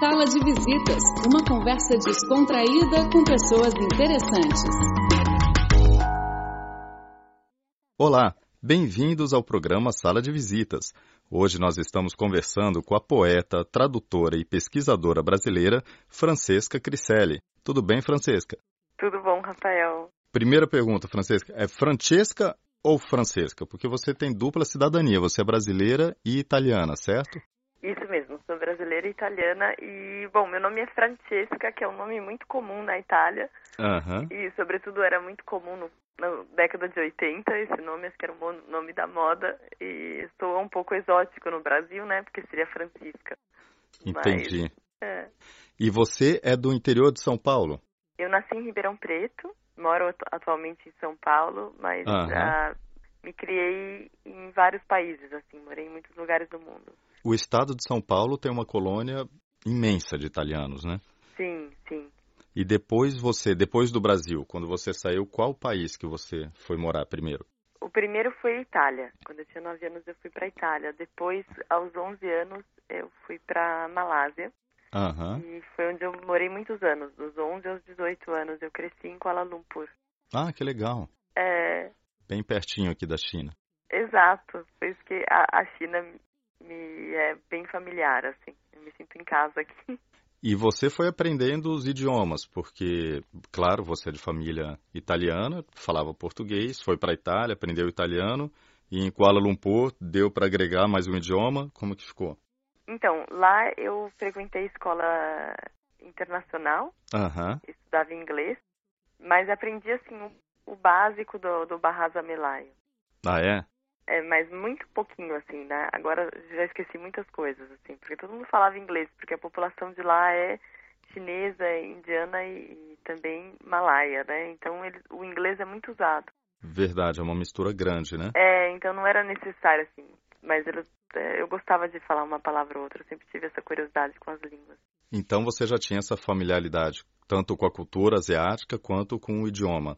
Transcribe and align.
Sala 0.00 0.24
de 0.24 0.40
Visitas, 0.44 1.02
uma 1.26 1.44
conversa 1.46 1.96
descontraída 1.96 3.08
com 3.12 3.22
pessoas 3.22 3.72
interessantes. 3.74 4.64
Olá, 7.96 8.34
bem-vindos 8.60 9.32
ao 9.32 9.42
programa 9.44 9.92
Sala 9.92 10.20
de 10.20 10.32
Visitas. 10.32 10.92
Hoje 11.30 11.60
nós 11.60 11.78
estamos 11.78 12.14
conversando 12.14 12.82
com 12.82 12.96
a 12.96 13.00
poeta, 13.00 13.64
tradutora 13.64 14.36
e 14.36 14.44
pesquisadora 14.44 15.22
brasileira 15.22 15.82
Francesca 16.08 16.80
Criselli. 16.80 17.40
Tudo 17.62 17.80
bem, 17.80 18.02
Francesca? 18.02 18.58
Tudo 18.98 19.22
bom, 19.22 19.40
Rafael. 19.42 20.10
Primeira 20.32 20.66
pergunta, 20.66 21.06
Francesca, 21.06 21.52
é 21.56 21.68
Francesca 21.68 22.56
ou 22.82 22.98
Francesca? 22.98 23.64
Porque 23.64 23.86
você 23.86 24.12
tem 24.12 24.32
dupla 24.36 24.64
cidadania, 24.64 25.20
você 25.20 25.40
é 25.40 25.44
brasileira 25.44 26.16
e 26.24 26.38
italiana, 26.38 26.96
certo? 26.96 27.38
Isso 27.82 28.00
mesmo, 28.08 28.33
sou 28.46 28.58
brasileira 28.58 29.06
e 29.06 29.10
italiana 29.10 29.74
e, 29.80 30.28
bom, 30.32 30.46
meu 30.46 30.60
nome 30.60 30.80
é 30.80 30.86
Francesca, 30.88 31.72
que 31.72 31.84
é 31.84 31.88
um 31.88 31.96
nome 31.96 32.20
muito 32.20 32.46
comum 32.46 32.82
na 32.82 32.98
Itália 32.98 33.50
Aham. 33.78 34.28
e, 34.30 34.50
sobretudo, 34.56 35.02
era 35.02 35.20
muito 35.20 35.44
comum 35.44 35.76
no, 35.76 35.90
na 36.18 36.44
década 36.54 36.88
de 36.88 36.98
80, 36.98 37.58
esse 37.58 37.80
nome, 37.82 38.06
acho 38.06 38.16
que 38.18 38.24
era 38.26 38.32
o 38.32 38.36
mo- 38.38 38.62
nome 38.68 38.92
da 38.92 39.06
moda 39.06 39.58
e 39.80 40.28
soa 40.38 40.58
um 40.60 40.68
pouco 40.68 40.94
exótico 40.94 41.50
no 41.50 41.60
Brasil, 41.62 42.04
né, 42.06 42.22
porque 42.22 42.42
seria 42.48 42.66
Francisca. 42.66 43.36
Entendi. 44.06 44.62
Mas, 44.62 44.72
é, 45.02 45.28
E 45.78 45.90
você 45.90 46.40
é 46.44 46.56
do 46.56 46.72
interior 46.72 47.12
de 47.12 47.20
São 47.20 47.36
Paulo? 47.38 47.80
eu 48.18 48.28
nasci 48.28 48.54
em 48.54 48.62
Ribeirão 48.64 48.96
Preto, 48.96 49.54
moro 49.76 50.08
atu- 50.08 50.24
atualmente 50.30 50.88
em 50.88 50.92
São 51.00 51.16
Paulo, 51.16 51.74
mas 51.80 52.06
Aham. 52.06 52.30
ah, 52.32 52.74
me 53.24 53.32
criei 53.32 54.10
em 54.24 54.50
vários 54.50 54.82
países, 54.84 55.32
assim, 55.32 55.58
morei 55.60 55.86
em 55.86 55.90
muitos 55.90 56.14
lugares 56.16 56.48
do 56.48 56.60
mundo. 56.60 56.92
O 57.24 57.32
estado 57.34 57.74
de 57.74 57.82
São 57.82 58.02
Paulo 58.02 58.36
tem 58.36 58.52
uma 58.52 58.66
colônia 58.66 59.24
imensa 59.66 60.18
de 60.18 60.26
italianos, 60.26 60.84
né? 60.84 60.98
Sim, 61.36 61.70
sim. 61.88 62.10
E 62.54 62.62
depois 62.64 63.18
você, 63.18 63.54
depois 63.54 63.90
do 63.90 63.98
Brasil, 63.98 64.44
quando 64.46 64.66
você 64.68 64.92
saiu, 64.92 65.26
qual 65.26 65.54
país 65.54 65.96
que 65.96 66.06
você 66.06 66.50
foi 66.66 66.76
morar 66.76 67.06
primeiro? 67.06 67.46
O 67.80 67.88
primeiro 67.88 68.30
foi 68.42 68.58
a 68.58 68.60
Itália. 68.60 69.10
Quando 69.24 69.38
eu 69.38 69.46
tinha 69.46 69.62
9 69.62 69.86
anos, 69.86 70.06
eu 70.06 70.14
fui 70.16 70.30
para 70.30 70.44
a 70.44 70.48
Itália. 70.48 70.92
Depois, 70.92 71.46
aos 71.70 71.90
11 71.96 72.30
anos, 72.30 72.64
eu 72.90 73.10
fui 73.26 73.38
para 73.38 73.88
Malásia. 73.88 74.52
Aham. 74.92 75.40
E 75.40 75.62
foi 75.74 75.92
onde 75.94 76.04
eu 76.04 76.12
morei 76.26 76.50
muitos 76.50 76.82
anos. 76.82 77.12
Dos 77.16 77.36
11 77.38 77.66
aos 77.68 77.82
18 77.84 78.30
anos, 78.32 78.60
eu 78.60 78.70
cresci 78.70 79.08
em 79.08 79.18
Kuala 79.18 79.42
Lumpur. 79.42 79.88
Ah, 80.32 80.52
que 80.52 80.62
legal. 80.62 81.08
É, 81.36 81.90
Bem 82.28 82.42
pertinho 82.42 82.90
aqui 82.90 83.06
da 83.06 83.16
China. 83.16 83.52
exato. 83.90 84.66
Por 84.78 84.88
isso 84.88 85.00
que 85.04 85.24
a, 85.30 85.44
a 85.60 85.64
China 85.76 86.04
me 86.64 87.14
é 87.14 87.36
bem 87.50 87.66
familiar, 87.66 88.24
assim. 88.26 88.54
Eu 88.72 88.82
me 88.82 88.92
sinto 88.92 89.16
em 89.16 89.24
casa 89.24 89.60
aqui. 89.60 89.98
E 90.42 90.54
você 90.54 90.90
foi 90.90 91.08
aprendendo 91.08 91.70
os 91.70 91.86
idiomas, 91.86 92.44
porque, 92.46 93.22
claro, 93.50 93.82
você 93.82 94.10
é 94.10 94.12
de 94.12 94.18
família 94.18 94.78
italiana, 94.92 95.64
falava 95.74 96.12
português, 96.12 96.82
foi 96.82 96.98
para 96.98 97.12
a 97.12 97.14
Itália, 97.14 97.54
aprendeu 97.54 97.88
italiano, 97.88 98.52
e 98.90 99.06
em 99.06 99.10
Kuala 99.10 99.40
Lumpur 99.40 99.92
deu 99.98 100.30
para 100.30 100.44
agregar 100.44 100.86
mais 100.86 101.08
um 101.08 101.16
idioma. 101.16 101.70
Como 101.72 101.96
que 101.96 102.06
ficou? 102.06 102.36
Então, 102.86 103.24
lá 103.30 103.72
eu 103.78 104.12
frequentei 104.18 104.66
escola 104.66 105.56
internacional. 106.00 106.92
Aham. 107.14 107.58
estudava 107.66 108.12
inglês, 108.12 108.58
mas 109.18 109.48
aprendi 109.48 109.90
assim 109.92 110.14
o, 110.14 110.72
o 110.72 110.76
básico 110.76 111.38
do, 111.38 111.64
do 111.64 111.78
Bahasa 111.78 112.22
Melayo. 112.22 112.70
Ah, 113.26 113.40
é? 113.40 113.64
É, 114.06 114.20
mas 114.22 114.50
muito 114.50 114.86
pouquinho 114.88 115.34
assim, 115.36 115.64
né? 115.64 115.88
Agora 115.92 116.28
já 116.50 116.64
esqueci 116.64 116.98
muitas 116.98 117.28
coisas 117.30 117.70
assim, 117.72 117.96
porque 117.96 118.16
todo 118.16 118.32
mundo 118.32 118.46
falava 118.46 118.78
inglês, 118.78 119.08
porque 119.16 119.34
a 119.34 119.38
população 119.38 119.92
de 119.92 120.02
lá 120.02 120.32
é 120.32 120.58
chinesa, 121.12 121.64
indiana 121.78 122.44
e, 122.44 122.72
e 122.72 122.98
também 123.04 123.54
malaia, 123.64 124.24
né? 124.24 124.50
Então 124.50 124.84
ele, 124.84 125.00
o 125.10 125.24
inglês 125.24 125.58
é 125.58 125.64
muito 125.64 125.92
usado. 125.92 126.26
Verdade, 126.62 127.20
é 127.20 127.22
uma 127.22 127.34
mistura 127.34 127.72
grande, 127.72 128.16
né? 128.16 128.30
É, 128.34 128.70
então 128.72 128.92
não 128.92 129.06
era 129.06 129.22
necessário 129.22 129.86
assim, 129.90 130.06
mas 130.42 130.66
eu, 130.66 130.82
é, 131.14 131.40
eu 131.40 131.48
gostava 131.48 131.88
de 131.88 132.00
falar 132.00 132.24
uma 132.24 132.40
palavra 132.40 132.78
ou 132.78 132.84
outra, 132.84 133.02
eu 133.02 133.06
sempre 133.06 133.26
tive 133.30 133.46
essa 133.46 133.62
curiosidade 133.62 134.18
com 134.18 134.30
as 134.30 134.40
línguas. 134.42 134.78
Então 135.12 135.44
você 135.44 135.66
já 135.66 135.76
tinha 135.76 135.98
essa 135.98 136.16
familiaridade, 136.16 137.04
tanto 137.28 137.56
com 137.56 137.66
a 137.66 137.72
cultura 137.72 138.16
asiática 138.16 138.78
quanto 138.78 139.18
com 139.18 139.42
o 139.42 139.48
idioma. 139.48 139.96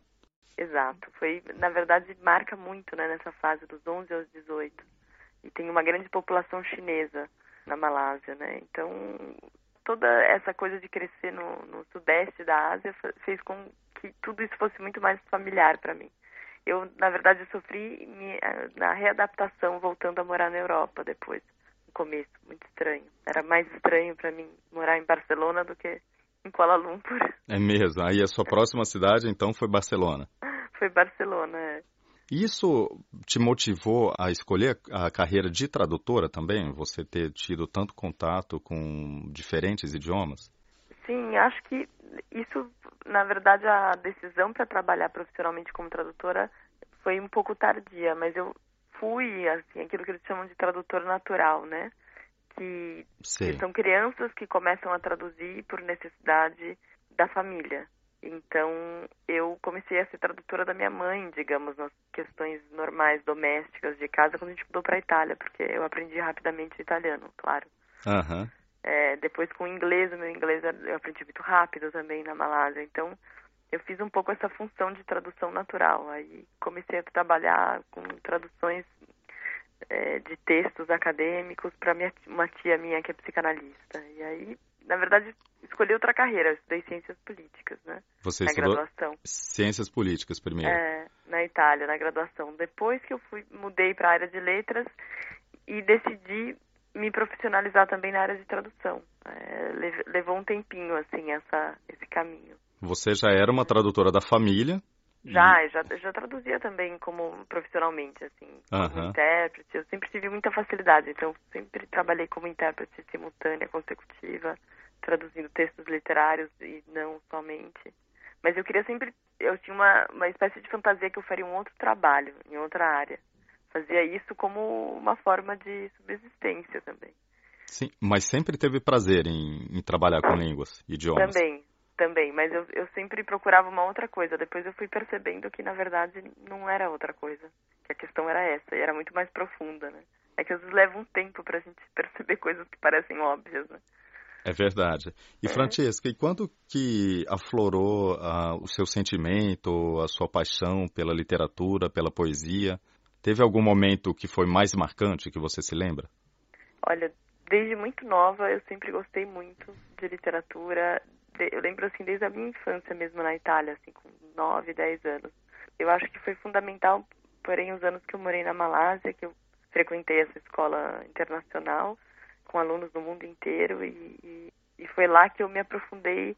Exato. 0.58 1.10
Foi, 1.18 1.42
na 1.56 1.68
verdade, 1.68 2.16
marca 2.22 2.56
muito, 2.56 2.96
né, 2.96 3.08
nessa 3.08 3.30
fase 3.32 3.66
dos 3.66 3.86
11 3.86 4.12
aos 4.12 4.26
18. 4.32 4.84
E 5.44 5.50
tem 5.50 5.68
uma 5.68 5.82
grande 5.82 6.08
população 6.08 6.64
chinesa 6.64 7.28
na 7.66 7.76
Malásia, 7.76 8.34
né? 8.36 8.58
Então, 8.62 8.90
toda 9.84 10.06
essa 10.24 10.54
coisa 10.54 10.80
de 10.80 10.88
crescer 10.88 11.32
no, 11.32 11.64
no 11.66 11.84
sudeste 11.92 12.42
da 12.44 12.72
Ásia 12.72 12.92
fe- 12.94 13.14
fez 13.24 13.40
com 13.42 13.70
que 14.00 14.12
tudo 14.22 14.42
isso 14.42 14.56
fosse 14.56 14.80
muito 14.80 15.00
mais 15.00 15.20
familiar 15.30 15.78
para 15.78 15.94
mim. 15.94 16.10
Eu, 16.64 16.90
na 16.98 17.10
verdade, 17.10 17.46
sofri 17.52 18.08
eh, 18.42 18.68
na 18.74 18.92
readaptação 18.92 19.78
voltando 19.78 20.18
a 20.20 20.24
morar 20.24 20.50
na 20.50 20.58
Europa 20.58 21.04
depois, 21.04 21.40
no 21.86 21.92
começo, 21.92 22.30
muito 22.46 22.66
estranho. 22.66 23.04
Era 23.24 23.42
mais 23.42 23.70
estranho 23.72 24.16
para 24.16 24.32
mim 24.32 24.48
morar 24.72 24.98
em 24.98 25.04
Barcelona 25.04 25.64
do 25.64 25.76
que 25.76 26.00
em 26.44 26.50
Kuala 26.50 26.76
Lumpur. 26.76 27.20
É 27.48 27.58
mesmo. 27.58 28.02
Aí 28.02 28.20
a 28.20 28.26
sua 28.26 28.44
próxima 28.44 28.84
cidade, 28.84 29.28
então, 29.28 29.54
foi 29.54 29.68
Barcelona. 29.68 30.26
Foi 30.78 30.88
Barcelona, 30.88 31.58
é. 31.58 31.82
Isso 32.30 32.88
te 33.24 33.38
motivou 33.38 34.12
a 34.18 34.30
escolher 34.32 34.80
a 34.90 35.10
carreira 35.10 35.48
de 35.48 35.68
tradutora 35.68 36.28
também? 36.28 36.72
Você 36.72 37.04
ter 37.04 37.30
tido 37.32 37.68
tanto 37.68 37.94
contato 37.94 38.58
com 38.58 39.30
diferentes 39.32 39.94
idiomas? 39.94 40.50
Sim, 41.06 41.36
acho 41.36 41.62
que 41.64 41.88
isso, 42.32 42.68
na 43.06 43.22
verdade, 43.22 43.64
a 43.66 43.92
decisão 43.92 44.52
para 44.52 44.66
trabalhar 44.66 45.08
profissionalmente 45.10 45.72
como 45.72 45.88
tradutora 45.88 46.50
foi 47.04 47.20
um 47.20 47.28
pouco 47.28 47.54
tardia, 47.54 48.16
mas 48.16 48.34
eu 48.34 48.52
fui, 48.98 49.48
assim, 49.48 49.82
aquilo 49.82 50.04
que 50.04 50.10
eles 50.10 50.22
chamam 50.26 50.46
de 50.46 50.54
tradutor 50.56 51.04
natural, 51.04 51.64
né? 51.64 51.92
Que, 52.56 53.06
que 53.38 53.52
são 53.58 53.72
crianças 53.72 54.32
que 54.32 54.48
começam 54.48 54.92
a 54.92 54.98
traduzir 54.98 55.62
por 55.64 55.80
necessidade 55.80 56.76
da 57.16 57.28
família. 57.28 57.86
Então, 58.26 58.70
eu 59.28 59.58
comecei 59.62 60.00
a 60.00 60.06
ser 60.06 60.18
tradutora 60.18 60.64
da 60.64 60.74
minha 60.74 60.90
mãe, 60.90 61.30
digamos, 61.34 61.76
nas 61.76 61.92
questões 62.12 62.60
normais, 62.72 63.22
domésticas 63.24 63.96
de 63.98 64.08
casa, 64.08 64.38
quando 64.38 64.50
a 64.50 64.54
gente 64.54 64.66
mudou 64.66 64.82
para 64.82 64.96
a 64.96 64.98
Itália, 64.98 65.36
porque 65.36 65.62
eu 65.62 65.84
aprendi 65.84 66.18
rapidamente 66.18 66.80
italiano, 66.80 67.30
claro. 67.36 67.66
Aham. 68.06 68.50
É, 68.82 69.16
depois 69.16 69.50
com 69.52 69.64
o 69.64 69.68
inglês, 69.68 70.12
o 70.12 70.16
meu 70.16 70.30
inglês 70.30 70.62
eu 70.62 70.94
aprendi 70.94 71.24
muito 71.24 71.42
rápido 71.42 71.90
também 71.90 72.22
na 72.22 72.34
Malásia. 72.34 72.82
Então, 72.82 73.18
eu 73.72 73.80
fiz 73.80 73.98
um 74.00 74.08
pouco 74.08 74.30
essa 74.30 74.48
função 74.48 74.92
de 74.92 75.02
tradução 75.04 75.50
natural. 75.50 76.08
Aí 76.08 76.46
comecei 76.60 77.00
a 77.00 77.02
trabalhar 77.02 77.82
com 77.90 78.02
traduções 78.22 78.84
é, 79.90 80.20
de 80.20 80.36
textos 80.38 80.88
acadêmicos 80.88 81.72
para 81.80 81.96
uma 82.26 82.48
tia 82.48 82.78
minha 82.78 83.02
que 83.02 83.10
é 83.10 83.14
psicanalista. 83.14 84.00
E 84.16 84.22
aí, 84.22 84.58
na 84.86 84.96
verdade, 84.96 85.34
escolhi 85.62 85.92
outra 85.92 86.14
carreira. 86.14 86.50
Eu 86.50 86.54
estudei 86.54 86.82
ciências 86.82 87.16
políticas, 87.24 87.78
né? 87.84 88.02
Você 88.22 88.44
na 88.44 88.50
estudou 88.50 88.74
graduação. 88.74 89.18
ciências 89.24 89.90
políticas 89.90 90.40
primeiro. 90.40 90.70
É, 90.70 91.06
na 91.26 91.44
Itália, 91.44 91.86
na 91.86 91.96
graduação. 91.96 92.54
Depois 92.56 93.02
que 93.04 93.12
eu 93.12 93.18
fui, 93.30 93.44
mudei 93.50 93.94
para 93.94 94.08
a 94.08 94.12
área 94.12 94.28
de 94.28 94.40
letras 94.40 94.86
e 95.66 95.82
decidi 95.82 96.56
me 96.94 97.10
profissionalizar 97.10 97.86
também 97.88 98.12
na 98.12 98.20
área 98.20 98.36
de 98.36 98.44
tradução. 98.46 99.02
É, 99.24 99.72
le- 99.72 100.04
levou 100.06 100.36
um 100.36 100.44
tempinho, 100.44 100.96
assim, 100.96 101.30
essa, 101.30 101.76
esse 101.88 102.06
caminho. 102.06 102.56
Você 102.80 103.14
já 103.14 103.30
era 103.30 103.50
uma 103.50 103.66
tradutora 103.66 104.10
da 104.10 104.20
família. 104.20 104.80
Já, 105.24 105.66
já, 105.68 105.82
já 105.96 106.12
traduzia 106.12 106.60
também 106.60 106.96
como 107.00 107.44
profissionalmente, 107.46 108.22
assim, 108.22 108.46
como 108.70 108.82
Aham. 108.84 109.08
intérprete. 109.08 109.68
Eu 109.76 109.84
sempre 109.86 110.08
tive 110.10 110.28
muita 110.28 110.52
facilidade, 110.52 111.10
então 111.10 111.34
sempre 111.52 111.84
trabalhei 111.88 112.28
como 112.28 112.46
intérprete 112.46 113.02
simultânea, 113.10 113.66
consecutiva, 113.68 114.56
traduzindo 115.06 115.48
textos 115.50 115.86
literários 115.86 116.50
e 116.60 116.82
não 116.88 117.20
somente. 117.30 117.94
Mas 118.42 118.56
eu 118.56 118.64
queria 118.64 118.82
sempre, 118.84 119.14
eu 119.38 119.56
tinha 119.58 119.72
uma, 119.72 120.06
uma 120.12 120.28
espécie 120.28 120.60
de 120.60 120.68
fantasia 120.68 121.08
que 121.08 121.18
eu 121.18 121.22
faria 121.22 121.46
um 121.46 121.54
outro 121.54 121.72
trabalho 121.78 122.34
em 122.50 122.58
outra 122.58 122.84
área. 122.84 123.18
Fazia 123.72 124.02
isso 124.02 124.34
como 124.34 124.60
uma 124.98 125.14
forma 125.16 125.56
de 125.56 125.88
subsistência 125.96 126.80
também. 126.82 127.14
Sim, 127.66 127.88
mas 128.00 128.24
sempre 128.24 128.58
teve 128.58 128.80
prazer 128.80 129.26
em, 129.26 129.66
em 129.70 129.82
trabalhar 129.82 130.22
com 130.22 130.34
línguas, 130.34 130.82
idiomas. 130.88 131.32
Também, 131.34 131.64
também, 131.96 132.32
mas 132.32 132.52
eu, 132.52 132.66
eu 132.72 132.88
sempre 132.88 133.22
procurava 133.22 133.68
uma 133.68 133.84
outra 133.84 134.08
coisa. 134.08 134.36
Depois 134.36 134.66
eu 134.66 134.72
fui 134.72 134.88
percebendo 134.88 135.50
que, 135.50 135.62
na 135.62 135.72
verdade, 135.72 136.22
não 136.48 136.68
era 136.68 136.90
outra 136.90 137.12
coisa. 137.12 137.48
Que 137.84 137.92
a 137.92 137.96
questão 137.96 138.28
era 138.28 138.42
essa, 138.42 138.74
e 138.74 138.80
era 138.80 138.94
muito 138.94 139.14
mais 139.14 139.28
profunda, 139.30 139.90
né? 139.90 140.02
É 140.36 140.44
que 140.44 140.52
às 140.52 140.60
vezes 140.60 140.74
leva 140.74 140.98
um 140.98 141.04
tempo 141.04 141.42
pra 141.44 141.60
gente 141.60 141.80
perceber 141.94 142.36
coisas 142.36 142.66
que 142.68 142.78
parecem 142.78 143.18
óbvias, 143.20 143.68
né? 143.68 143.78
É 144.46 144.52
verdade. 144.52 145.12
E 145.42 145.46
É. 145.46 145.52
Francesca, 145.52 146.08
e 146.08 146.14
quando 146.14 146.48
que 146.68 147.24
aflorou 147.28 148.14
ah, 148.20 148.54
o 148.54 148.68
seu 148.68 148.86
sentimento, 148.86 149.98
a 150.00 150.06
sua 150.06 150.28
paixão 150.28 150.86
pela 150.86 151.12
literatura, 151.12 151.90
pela 151.90 152.12
poesia? 152.12 152.78
Teve 153.20 153.42
algum 153.42 153.60
momento 153.60 154.14
que 154.14 154.28
foi 154.28 154.46
mais 154.46 154.72
marcante 154.72 155.32
que 155.32 155.40
você 155.40 155.60
se 155.60 155.74
lembra? 155.74 156.08
Olha, 156.88 157.12
desde 157.50 157.74
muito 157.74 158.06
nova 158.06 158.48
eu 158.48 158.60
sempre 158.68 158.92
gostei 158.92 159.26
muito 159.26 159.74
de 160.00 160.06
literatura. 160.06 161.02
Eu 161.50 161.60
lembro 161.60 161.86
assim 161.86 162.04
desde 162.04 162.24
a 162.24 162.30
minha 162.30 162.50
infância 162.50 162.94
mesmo 162.94 163.24
na 163.24 163.34
Itália, 163.34 163.72
assim 163.72 163.90
com 163.90 164.08
9, 164.36 164.72
10 164.74 165.04
anos. 165.06 165.32
Eu 165.76 165.90
acho 165.90 166.06
que 166.06 166.20
foi 166.20 166.36
fundamental, 166.36 167.04
porém 167.42 167.72
os 167.72 167.82
anos 167.82 168.00
que 168.06 168.14
eu 168.14 168.20
morei 168.20 168.44
na 168.44 168.54
Malásia, 168.54 169.12
que 169.12 169.26
eu 169.26 169.32
frequentei 169.72 170.20
essa 170.20 170.38
escola 170.38 171.04
internacional 171.10 171.98
com 172.56 172.60
alunos 172.60 172.90
do 172.90 173.02
mundo 173.02 173.26
inteiro 173.26 173.84
e, 173.84 174.18
e, 174.24 174.52
e 174.78 174.86
foi 174.88 175.06
lá 175.06 175.28
que 175.28 175.42
eu 175.42 175.48
me 175.48 175.60
aprofundei 175.60 176.34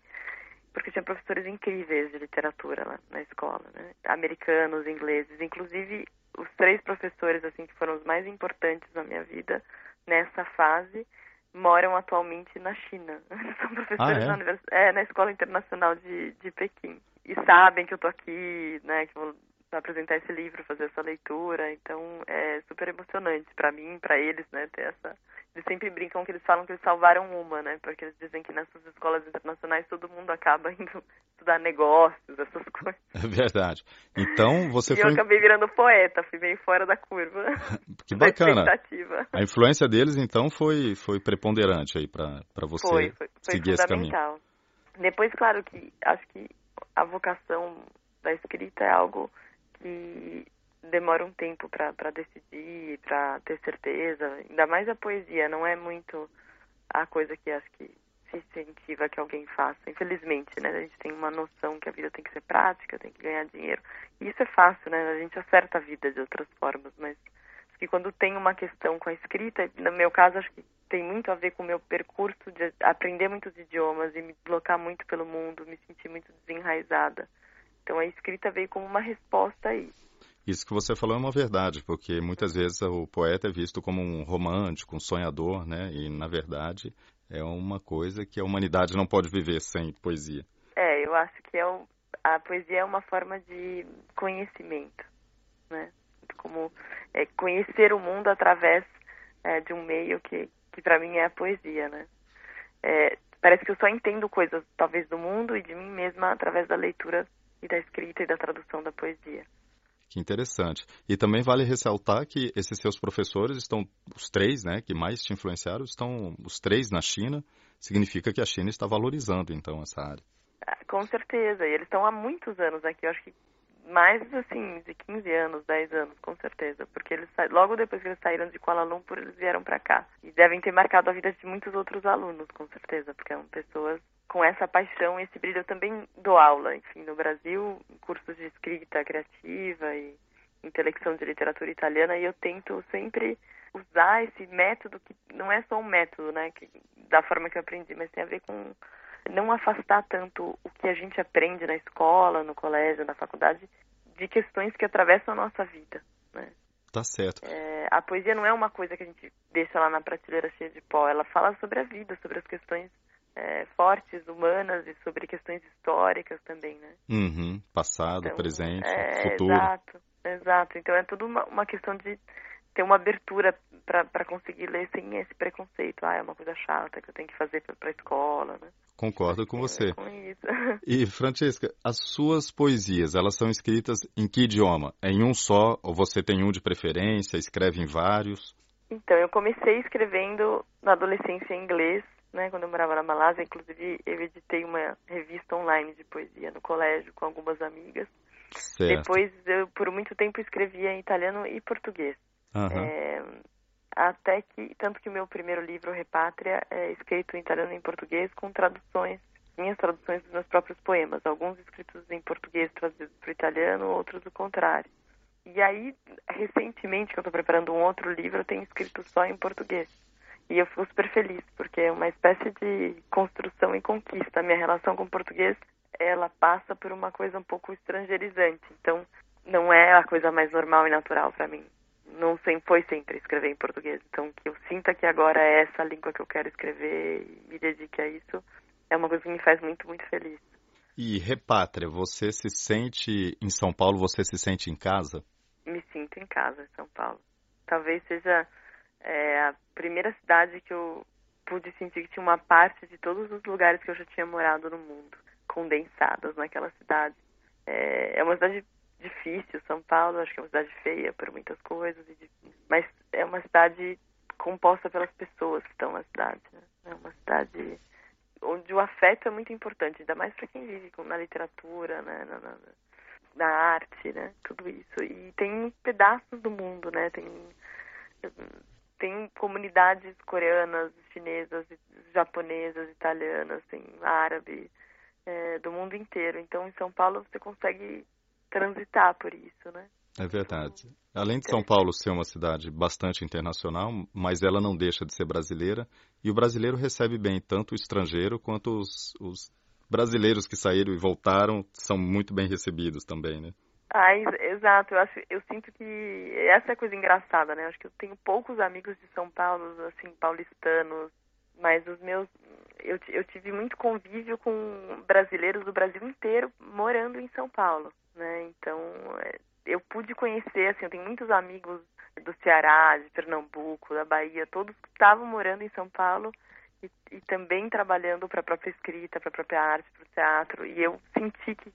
porque 0.73 0.91
tinha 0.91 1.03
professores 1.03 1.47
incríveis 1.47 2.11
de 2.11 2.19
literatura 2.19 2.85
lá 2.85 2.99
na 3.11 3.23
escola, 3.23 3.65
né? 3.73 3.93
Americanos, 4.05 4.85
ingleses, 4.85 5.41
inclusive 5.41 6.09
os 6.37 6.49
três 6.57 6.81
professores 6.81 7.45
assim 7.45 7.67
que 7.67 7.75
foram 7.75 7.95
os 7.95 8.05
mais 8.05 8.27
importantes 8.27 8.89
na 8.95 9.05
minha 9.05 9.23
vida 9.23 9.63
nessa 10.09 10.45
fase 10.45 11.07
moram 11.55 11.97
atualmente 11.97 12.59
na 12.59 12.75
China. 12.75 13.23
São 13.63 13.75
professores 13.75 14.19
ah, 14.19 14.21
é? 14.21 14.27
na, 14.27 14.35
univers... 14.35 14.61
é, 14.73 14.93
na 14.93 15.03
Escola 15.03 15.31
Internacional 15.31 15.95
de, 15.95 16.33
de 16.33 16.51
Pequim. 16.51 17.01
E 17.25 17.35
sabem 17.47 17.87
que 17.87 17.95
eu 17.95 17.99
tô 17.99 18.09
aqui, 18.09 18.81
né, 18.83 19.07
que 19.07 19.17
apresentar 19.73 20.17
esse 20.17 20.33
livro, 20.33 20.65
fazer 20.65 20.85
essa 20.85 21.03
leitura. 21.03 21.73
Então 21.73 22.23
é 22.27 22.61
super 22.69 22.89
emocionante 22.89 23.53
para 23.55 23.73
mim, 23.73 23.99
para 23.99 24.19
eles, 24.19 24.47
né, 24.53 24.69
ter 24.73 24.83
essa 24.83 25.17
eles 25.59 25.65
sempre 25.67 25.91
brincam 25.91 26.25
que 26.25 26.31
eles 26.31 26.43
falam 26.45 26.65
que 26.65 26.73
eles 26.73 26.83
salvaram 26.83 27.25
uma, 27.41 27.61
né? 27.63 27.79
Porque 27.83 28.05
eles 28.05 28.17
dizem 28.21 28.45
que 28.45 28.53
nessas 28.53 28.85
escolas 28.87 29.27
internacionais 29.27 29.85
todo 29.89 30.09
mundo 30.09 30.31
acaba 30.31 30.71
indo 30.73 31.03
estudar 31.35 31.59
negócios, 31.59 32.39
essas 32.39 32.63
coisas. 32.71 33.01
É 33.13 33.27
verdade. 33.27 33.83
Então 34.17 34.71
você 34.71 34.93
e 34.93 34.97
foi. 34.97 35.11
eu 35.11 35.15
acabei 35.15 35.41
virando 35.41 35.67
poeta, 35.69 36.23
fui 36.31 36.39
meio 36.39 36.57
fora 36.59 36.87
da 36.87 36.97
curva. 36.97 37.45
que 38.07 38.15
bacana. 38.15 38.65
A 39.33 39.43
influência 39.43 39.89
deles 39.89 40.17
então 40.17 40.49
foi 40.49 40.95
foi 40.95 41.19
preponderante 41.19 41.99
aí 41.99 42.07
para 42.07 42.41
você 42.69 42.87
foi, 42.87 43.11
foi, 43.11 43.29
foi 43.29 43.55
seguir 43.55 43.73
esse 43.73 43.87
caminho. 43.87 44.13
Depois, 44.97 45.33
claro 45.33 45.63
que 45.65 45.93
acho 46.05 46.27
que 46.29 46.49
a 46.95 47.05
vocação 47.05 47.85
da 48.23 48.33
escrita 48.33 48.85
é 48.85 48.91
algo 48.91 49.31
que 49.81 50.47
demora 50.83 51.25
um 51.25 51.33
tempo 51.33 51.69
para 51.69 52.11
decidir, 52.11 52.99
para 53.01 53.41
ter 53.41 53.59
certeza. 53.61 54.27
Ainda 54.49 54.67
mais 54.67 54.89
a 54.89 54.95
poesia, 54.95 55.49
não 55.49 55.67
é 55.67 55.77
muito 55.77 56.29
a 56.91 57.07
coisa 57.07 57.37
que 57.37 57.51
acho 57.51 57.67
que 57.73 57.91
se 58.31 58.37
incentiva 58.37 59.09
que 59.09 59.21
alguém 59.21 59.47
faça. 59.47 59.79
Infelizmente, 59.87 60.51
né? 60.61 60.71
A 60.71 60.81
gente 60.81 60.99
tem 60.99 61.13
uma 61.13 61.31
noção 61.31 61.79
que 61.81 61.89
a 61.89 61.93
vida 61.93 62.11
tem 62.11 62.25
que 62.25 62.33
ser 62.33 62.43
prática, 62.43 62.99
tem 62.99 63.11
que 63.11 63.23
ganhar 63.23 63.47
dinheiro. 63.47 63.83
E 64.21 64.29
isso 64.29 64.43
é 64.43 64.47
fácil, 64.47 64.91
né? 64.91 65.11
A 65.11 65.19
gente 65.19 65.39
acerta 65.39 65.79
a 65.79 65.81
vida 65.81 66.11
de 66.11 66.21
outras 66.21 66.49
formas, 66.59 66.93
mas 66.99 67.17
acho 67.69 67.79
que 67.79 67.89
quando 67.89 68.13
tem 68.13 68.37
uma 68.37 68.55
questão 68.55 68.99
com 68.99 69.09
a 69.09 69.15
escrita, 69.15 69.71
no 69.77 69.93
meu 69.93 70.11
caso, 70.11 70.39
acho 70.39 70.51
que 70.53 70.65
tem 70.89 71.03
muito 71.03 71.31
a 71.31 71.35
ver 71.35 71.53
com 71.53 71.63
o 71.63 71.67
meu 71.67 71.79
percurso 71.79 72.51
de 72.53 72.73
aprender 72.81 73.29
muitos 73.29 73.57
idiomas 73.57 74.15
e 74.15 74.23
me 74.23 74.35
deslocar 74.43 74.79
muito 74.79 75.05
pelo 75.07 75.27
mundo, 75.27 75.67
me 75.67 75.79
sentir 75.87 76.09
muito 76.09 76.33
desenraizada. 76.47 77.29
Então 77.89 77.99
a 77.99 78.05
escrita 78.05 78.51
veio 78.51 78.69
como 78.69 78.85
uma 78.85 79.01
resposta 79.01 79.71
a 79.71 79.75
isso. 79.75 80.07
Isso 80.47 80.67
que 80.67 80.75
você 80.75 80.95
falou 80.95 81.17
é 81.17 81.19
uma 81.19 81.33
verdade, 81.33 81.83
porque 81.83 82.21
muitas 82.21 82.55
vezes 82.55 82.83
o 82.83 83.07
poeta 83.07 83.49
é 83.49 83.51
visto 83.51 83.81
como 83.81 84.03
um 84.03 84.25
romântico, 84.25 84.95
um 84.95 85.01
sonhador, 85.01 85.67
né? 85.67 85.89
E 85.91 86.11
na 86.11 86.29
verdade 86.29 86.93
é 87.31 87.43
uma 87.43 87.81
coisa 87.81 88.27
que 88.27 88.39
a 88.41 88.45
humanidade 88.45 88.95
não 88.95 89.07
pode 89.07 89.31
viver 89.31 89.63
sem 89.63 89.91
poesia. 90.03 90.45
É, 90.77 91.03
eu 91.03 91.15
acho 91.15 91.43
que 91.45 91.57
é 91.57 91.65
o, 91.65 91.89
a 92.23 92.39
poesia 92.39 92.81
é 92.81 92.85
uma 92.85 93.01
forma 93.01 93.41
de 93.41 93.87
conhecimento, 94.15 95.05
né? 95.71 95.91
Como 96.37 96.71
é, 97.15 97.25
conhecer 97.39 97.95
o 97.95 97.99
mundo 97.99 98.29
através 98.29 98.85
é, 99.43 99.63
de 99.63 99.73
um 99.73 99.83
meio 99.83 100.21
que, 100.21 100.47
que 100.75 100.83
para 100.83 100.99
mim 100.99 101.17
é 101.17 101.25
a 101.25 101.31
poesia, 101.31 101.89
né? 101.89 102.07
É, 102.83 103.17
parece 103.41 103.65
que 103.65 103.71
eu 103.71 103.77
só 103.77 103.89
entendo 103.89 104.29
coisas, 104.29 104.63
talvez, 104.77 105.09
do 105.09 105.17
mundo 105.17 105.57
e 105.57 105.63
de 105.63 105.75
mim 105.75 105.89
mesma 105.89 106.33
através 106.33 106.69
da 106.69 106.77
leitura 106.77 107.27
e 107.63 107.69
da 107.69 107.79
escrita 107.79 108.23
e 108.23 108.27
da 108.27 108.37
tradução 108.37 108.83
da 108.83 108.93
poesia. 108.93 109.45
Que 110.09 110.19
interessante. 110.19 110.87
E 111.09 111.17
também 111.17 111.43
vale 111.43 111.65
ressaltar 111.65 112.27
que 112.27 112.51
esses 112.57 112.79
seus 112.81 112.99
professores 112.99 113.59
estão, 113.59 113.87
os 114.17 114.31
três, 114.31 114.65
né, 114.65 114.81
que 114.81 114.95
mais 114.95 115.21
te 115.21 115.35
influenciaram, 115.35 115.85
estão 115.85 116.35
os 116.45 116.59
três 116.59 116.91
na 116.91 117.01
China. 117.01 117.45
Significa 117.79 118.33
que 118.33 118.41
a 118.41 118.47
China 118.47 118.71
está 118.71 118.87
valorizando, 118.87 119.53
então, 119.53 119.83
essa 119.83 120.01
área. 120.01 120.23
Ah, 120.67 120.79
com 120.89 121.03
certeza. 121.07 121.65
E 121.67 121.75
eles 121.75 121.87
estão 121.87 122.05
há 122.07 122.11
muitos 122.11 122.59
anos 122.59 122.85
aqui. 122.85 123.05
Eu 123.05 123.11
acho 123.11 123.23
que 123.23 123.35
mais, 123.89 124.23
assim, 124.35 124.83
de 124.87 124.95
15 124.95 125.33
anos, 125.33 125.65
10 125.67 125.93
anos, 125.93 126.19
com 126.21 126.37
certeza. 126.37 126.87
Porque 126.87 127.15
eles 127.15 127.29
logo 127.51 127.77
depois 127.77 128.03
que 128.03 128.09
eles 128.09 128.19
saíram 128.21 128.49
de 128.49 128.59
Kuala 128.59 128.83
Lumpur, 128.83 129.19
eles 129.19 129.35
vieram 129.37 129.63
para 129.63 129.79
cá. 129.79 130.07
E 130.23 130.31
devem 130.31 130.61
ter 130.61 130.73
marcado 130.73 131.11
a 131.11 131.13
vida 131.13 131.33
de 131.33 131.47
muitos 131.47 131.75
outros 131.75 132.05
alunos, 132.05 132.47
com 132.53 132.67
certeza. 132.69 133.15
Porque 133.15 133.35
são 133.35 133.45
pessoas 133.47 134.01
com 134.29 134.45
essa 134.45 134.69
paixão, 134.69 135.19
esse 135.19 135.39
brilho. 135.39 135.59
Eu 135.59 135.65
também 135.65 136.07
dou 136.19 136.39
aula, 136.39 136.77
enfim, 136.77 137.03
no 137.05 137.17
Brasil, 137.17 137.81
cursos 138.01 138.37
de 138.37 138.45
escrita 138.45 139.05
criativa 139.05 139.95
e 139.95 140.15
intelecção 140.63 141.17
de 141.17 141.25
literatura 141.25 141.71
italiana, 141.71 142.17
e 142.17 142.25
eu 142.25 142.33
tento 142.35 142.85
sempre 142.91 143.39
usar 143.73 144.25
esse 144.25 144.47
método 144.49 145.01
que 145.01 145.15
não 145.35 145.51
é 145.51 145.63
só 145.63 145.79
um 145.79 145.85
método, 145.85 146.33
né, 146.33 146.51
que, 146.51 146.69
da 147.09 147.23
forma 147.23 147.49
que 147.49 147.59
eu 147.59 147.61
aprendi, 147.61 147.95
mas 147.95 148.11
tem 148.11 148.25
a 148.25 148.27
ver 148.27 148.41
com 148.41 148.75
não 149.29 149.53
afastar 149.53 150.05
tanto 150.09 150.59
o 150.65 150.71
que 150.71 150.89
a 150.89 150.95
gente 150.95 151.21
aprende 151.21 151.67
na 151.67 151.77
escola, 151.77 152.43
no 152.43 152.55
colégio, 152.55 153.05
na 153.05 153.15
faculdade, 153.15 153.69
de 154.17 154.29
questões 154.29 154.75
que 154.77 154.85
atravessam 154.85 155.33
a 155.33 155.37
nossa 155.37 155.65
vida, 155.65 156.03
né? 156.35 156.49
Tá 156.93 157.05
certo. 157.05 157.43
É, 157.45 157.87
a 157.91 158.01
poesia 158.01 158.35
não 158.35 158.45
é 158.45 158.53
uma 158.53 158.71
coisa 158.71 158.97
que 158.97 159.03
a 159.03 159.07
gente 159.07 159.33
deixa 159.53 159.79
lá 159.79 159.91
na 159.91 160.01
prateleira 160.01 160.51
cheia 160.57 160.71
de 160.71 160.81
pó, 160.81 161.09
ela 161.09 161.25
fala 161.25 161.55
sobre 161.61 161.81
a 161.81 161.85
vida, 161.85 162.19
sobre 162.23 162.39
as 162.39 162.47
questões 162.47 162.91
é, 163.37 163.67
fortes, 163.77 164.27
humanas 164.27 164.87
e 164.87 164.97
sobre 165.05 165.27
questões 165.27 165.63
históricas 165.65 166.41
também, 166.45 166.77
né? 166.79 166.93
Uhum. 167.09 167.63
Passado, 167.73 168.27
então, 168.27 168.37
presente, 168.37 168.89
é, 168.89 169.31
futuro. 169.31 169.55
Exato, 169.55 170.01
exato. 170.25 170.79
Então 170.79 170.95
é 170.95 171.03
tudo 171.05 171.27
uma, 171.27 171.45
uma 171.45 171.67
questão 171.67 171.95
de 171.97 172.19
ter 172.79 172.85
uma 172.85 172.95
abertura 172.95 173.53
para 173.85 174.25
conseguir 174.25 174.71
ler 174.71 174.89
sem 174.95 175.19
esse 175.19 175.35
preconceito. 175.35 176.05
Ah, 176.05 176.15
é 176.15 176.23
uma 176.23 176.37
coisa 176.37 176.55
chata 176.55 177.03
que 177.03 177.11
eu 177.11 177.15
tenho 177.15 177.27
que 177.27 177.37
fazer 177.37 177.61
para 177.61 177.89
a 177.89 177.91
escola, 177.91 178.57
né? 178.63 178.69
Concordo 178.97 179.45
com 179.45 179.59
você. 179.59 179.93
Com 179.95 180.07
isso. 180.09 180.47
E, 180.87 181.05
Francesca, 181.05 181.75
as 181.85 181.99
suas 181.99 182.53
poesias, 182.53 183.17
elas 183.17 183.35
são 183.37 183.49
escritas 183.49 183.99
em 184.17 184.29
que 184.29 184.45
idioma? 184.45 184.95
É 185.03 185.11
em 185.11 185.25
um 185.25 185.35
só 185.35 185.77
ou 185.83 185.93
você 185.93 186.23
tem 186.23 186.45
um 186.45 186.53
de 186.53 186.61
preferência, 186.61 187.37
escreve 187.37 187.81
em 187.81 187.87
vários? 187.87 188.55
Então, 188.89 189.17
eu 189.17 189.29
comecei 189.29 189.81
escrevendo 189.81 190.65
na 190.81 190.93
adolescência 190.93 191.53
em 191.53 191.65
inglês, 191.65 192.05
né, 192.33 192.49
quando 192.51 192.63
eu 192.63 192.69
morava 192.69 192.95
na 192.95 193.03
Malásia, 193.03 193.43
inclusive 193.43 193.99
eu 194.07 194.21
editei 194.21 194.65
uma 194.65 194.97
revista 195.09 195.57
online 195.57 195.95
de 195.95 196.05
poesia 196.05 196.53
no 196.53 196.61
colégio 196.61 197.13
com 197.13 197.25
algumas 197.25 197.61
amigas. 197.61 198.07
Certo. 198.53 199.03
Depois 199.03 199.33
eu 199.47 199.67
por 199.69 199.91
muito 199.91 200.15
tempo 200.15 200.41
escrevia 200.41 200.93
em 200.93 201.01
italiano 201.01 201.45
e 201.45 201.61
português. 201.61 202.17
Uhum. 202.55 202.85
É, 202.85 203.23
até 203.95 204.43
que 204.43 204.75
tanto 204.77 205.01
que 205.01 205.09
o 205.09 205.13
meu 205.13 205.27
primeiro 205.27 205.61
livro 205.61 205.93
Repátria 205.93 206.63
é 206.71 206.93
escrito 206.93 207.37
em 207.37 207.41
italiano 207.41 207.73
e 207.73 207.77
em 207.77 207.81
português 207.81 208.33
com 208.35 208.51
traduções 208.53 209.21
minhas 209.59 209.77
traduções 209.77 210.23
dos 210.23 210.33
meus 210.33 210.47
próprios 210.47 210.79
poemas, 210.81 211.25
alguns 211.27 211.59
escritos 211.59 212.09
em 212.11 212.21
português 212.21 212.71
traduzidos 212.73 213.15
para 213.21 213.29
o 213.29 213.33
italiano, 213.33 213.87
outros 213.89 214.25
o 214.25 214.31
contrário. 214.31 214.91
E 215.45 215.61
aí, 215.61 215.95
recentemente, 216.31 217.13
que 217.13 217.19
eu 217.19 217.23
estou 217.23 217.33
preparando 217.33 217.73
um 217.73 217.83
outro 217.83 218.13
livro, 218.13 218.39
eu 218.39 218.45
tenho 218.45 218.63
escrito 218.63 219.03
só 219.09 219.25
em 219.25 219.37
português. 219.37 219.89
E 220.49 220.59
eu 220.59 220.67
fico 220.67 220.87
super 220.87 221.09
feliz, 221.11 221.43
porque 221.57 221.81
é 221.81 221.93
uma 221.93 222.09
espécie 222.09 222.51
de 222.61 223.03
construção 223.11 223.75
e 223.75 223.81
conquista. 223.81 224.41
A 224.41 224.43
minha 224.43 224.57
relação 224.57 224.97
com 224.97 225.05
o 225.05 225.11
português, 225.11 225.57
ela 225.99 226.31
passa 226.41 226.77
por 226.77 226.93
uma 226.93 227.11
coisa 227.11 227.39
um 227.39 227.43
pouco 227.43 227.73
estrangeirizante. 227.73 228.63
Então, 228.81 229.07
não 229.45 229.73
é 229.73 229.95
a 229.95 230.05
coisa 230.05 230.31
mais 230.31 230.51
normal 230.53 230.87
e 230.87 230.91
natural 230.91 231.33
para 231.33 231.49
mim. 231.49 231.65
Não 232.15 232.39
sempre, 232.39 232.63
foi 232.67 232.83
sempre 232.85 233.19
escrever 233.19 233.51
em 233.51 233.57
português. 233.57 234.01
Então, 234.09 234.33
que 234.33 234.49
eu 234.49 234.57
sinta 234.69 234.95
que 234.95 235.07
agora 235.07 235.41
é 235.41 235.63
essa 235.63 235.85
língua 235.85 236.13
que 236.13 236.21
eu 236.21 236.27
quero 236.27 236.49
escrever 236.49 237.23
e 237.23 237.49
me 237.49 237.59
dedique 237.59 238.01
a 238.01 238.09
isso, 238.09 238.43
é 238.91 238.97
uma 238.97 239.09
coisa 239.09 239.23
que 239.23 239.31
me 239.31 239.39
faz 239.41 239.61
muito, 239.61 239.87
muito 239.87 240.05
feliz. 240.09 240.41
E 240.97 241.19
Repátria, 241.19 241.89
você 241.89 242.33
se 242.33 242.49
sente 242.51 243.37
em 243.41 243.51
São 243.51 243.73
Paulo, 243.73 243.99
você 243.99 244.25
se 244.25 244.37
sente 244.37 244.71
em 244.71 244.77
casa? 244.77 245.23
Me 245.65 245.81
sinto 245.93 246.19
em 246.19 246.27
casa 246.27 246.63
em 246.63 246.75
São 246.75 246.89
Paulo. 246.89 247.21
Talvez 247.67 248.03
seja 248.09 248.47
é 249.01 249.41
a 249.41 249.55
primeira 249.75 250.13
cidade 250.21 250.61
que 250.61 250.73
eu 250.73 251.07
pude 251.47 251.71
sentir 251.79 252.03
que 252.03 252.13
tinha 252.15 252.23
uma 252.23 252.39
parte 252.39 252.87
de 252.87 252.99
todos 252.99 253.31
os 253.31 253.43
lugares 253.45 253.83
que 253.83 253.91
eu 253.91 253.95
já 253.95 254.05
tinha 254.07 254.27
morado 254.27 254.69
no 254.69 254.79
mundo, 254.79 255.17
condensadas 255.47 256.37
naquela 256.37 256.71
cidade. 256.73 257.15
É, 257.67 258.19
é 258.19 258.25
uma 258.25 258.35
cidade 258.35 258.65
difícil, 259.01 259.61
São 259.67 259.83
Paulo, 259.83 260.19
acho 260.19 260.33
que 260.33 260.41
é 260.41 260.43
uma 260.43 260.49
cidade 260.49 260.71
feia 260.83 261.13
por 261.13 261.31
muitas 261.31 261.61
coisas, 261.63 262.05
mas 262.69 262.85
é 263.13 263.25
uma 263.25 263.41
cidade 263.43 263.99
composta 264.37 264.89
pelas 264.91 265.11
pessoas 265.13 265.63
que 265.65 265.71
estão 265.71 265.93
na 265.93 266.03
cidade. 266.05 266.41
Né? 266.53 266.61
É 266.87 266.95
uma 266.95 267.13
cidade 267.13 267.81
onde 268.43 268.73
o 268.73 268.81
afeto 268.81 269.29
é 269.29 269.31
muito 269.31 269.53
importante, 269.53 270.01
ainda 270.01 270.15
mais 270.15 270.33
para 270.35 270.47
quem 270.47 270.67
vive 270.67 270.93
na 271.05 271.17
literatura, 271.17 272.03
né? 272.03 272.25
na, 272.25 272.39
na, 272.41 272.57
na 273.35 273.47
arte, 273.47 274.13
né? 274.13 274.33
tudo 274.45 274.69
isso. 274.69 275.03
E 275.03 275.33
tem 275.37 275.73
pedaços 275.83 276.41
do 276.41 276.51
mundo, 276.51 276.91
né? 276.91 277.11
Tem 277.11 277.27
tem 278.99 279.31
comunidades 279.39 280.17
coreanas, 280.27 280.93
chinesas, 281.13 281.65
japonesas, 282.13 282.91
italianas, 282.91 283.63
tem 283.71 283.85
árabe, 284.03 284.69
é, 285.25 285.59
do 285.61 285.71
mundo 285.71 285.95
inteiro. 285.95 286.39
Então, 286.39 286.67
em 286.67 286.73
São 286.73 286.91
Paulo, 286.91 287.25
você 287.31 287.39
consegue 287.39 288.05
transitar 288.51 289.15
por 289.19 289.33
isso, 289.35 289.71
né? 289.73 289.89
É 290.19 290.27
verdade. 290.27 290.89
Além 291.15 291.39
de 291.39 291.49
São 291.49 291.63
Paulo 291.63 291.93
ser 291.93 292.11
uma 292.11 292.25
cidade 292.25 292.71
bastante 292.71 293.25
internacional, 293.25 293.91
mas 294.13 294.43
ela 294.43 294.61
não 294.61 294.77
deixa 294.77 295.05
de 295.05 295.15
ser 295.15 295.25
brasileira, 295.25 295.87
e 296.23 296.31
o 296.31 296.35
brasileiro 296.35 296.77
recebe 296.77 297.17
bem 297.19 297.41
tanto 297.41 297.73
o 297.73 297.75
estrangeiro 297.75 298.39
quanto 298.39 298.79
os, 298.79 299.15
os 299.21 299.51
brasileiros 299.89 300.47
que 300.47 300.57
saíram 300.57 300.93
e 300.93 300.99
voltaram 300.99 301.65
são 301.73 301.97
muito 301.97 302.35
bem 302.35 302.49
recebidos 302.49 303.05
também, 303.05 303.41
né? 303.41 303.53
Ah, 303.93 304.13
exato. 304.15 304.95
Eu 304.95 305.01
acho, 305.01 305.21
eu 305.31 305.41
sinto 305.51 305.73
que 305.73 306.33
essa 306.51 306.73
é 306.73 306.73
a 306.73 306.77
coisa 306.77 306.95
engraçada, 306.95 307.55
né? 307.55 307.65
Eu 307.65 307.69
acho 307.69 307.79
que 307.79 307.87
eu 307.87 307.93
tenho 307.99 308.17
poucos 308.17 308.61
amigos 308.61 308.99
de 308.99 309.07
São 309.15 309.31
Paulo, 309.31 309.65
assim, 309.87 310.11
paulistanos, 310.21 311.11
mas 311.59 311.87
os 311.87 311.99
meus, 312.01 312.29
eu, 312.81 312.99
eu 313.09 313.25
tive 313.25 313.51
muito 313.51 313.77
convívio 313.77 314.37
com 314.39 315.03
brasileiros 315.07 315.65
do 315.65 315.73
Brasil 315.73 316.07
inteiro 316.07 316.53
morando 316.61 317.19
em 317.19 317.29
São 317.29 317.49
Paulo, 317.49 317.93
né? 318.19 318.43
Então, 318.43 318.79
é, 319.21 319.39
eu 319.65 319.81
pude 319.81 320.15
conhecer, 320.15 320.69
assim, 320.69 320.85
eu 320.85 320.91
tenho 320.91 321.05
muitos 321.05 321.31
amigos 321.31 321.81
do 322.23 322.35
Ceará, 322.43 322.99
de 322.99 323.09
Pernambuco, 323.11 323.95
da 323.95 324.05
Bahia, 324.05 324.47
todos 324.47 324.75
que 324.77 324.89
estavam 324.89 325.25
morando 325.25 325.63
em 325.63 325.69
São 325.71 325.89
Paulo 325.89 326.33
e, 326.83 326.91
e 327.13 327.21
também 327.23 327.69
trabalhando 327.69 328.29
para 328.29 328.41
a 328.41 328.43
própria 328.43 328.71
escrita, 328.71 329.21
para 329.21 329.29
a 329.29 329.33
própria 329.33 329.63
arte, 329.63 329.91
para 329.93 330.03
o 330.03 330.15
teatro. 330.15 330.67
E 330.67 330.83
eu 330.83 331.01
senti 331.17 331.55
que 331.55 331.73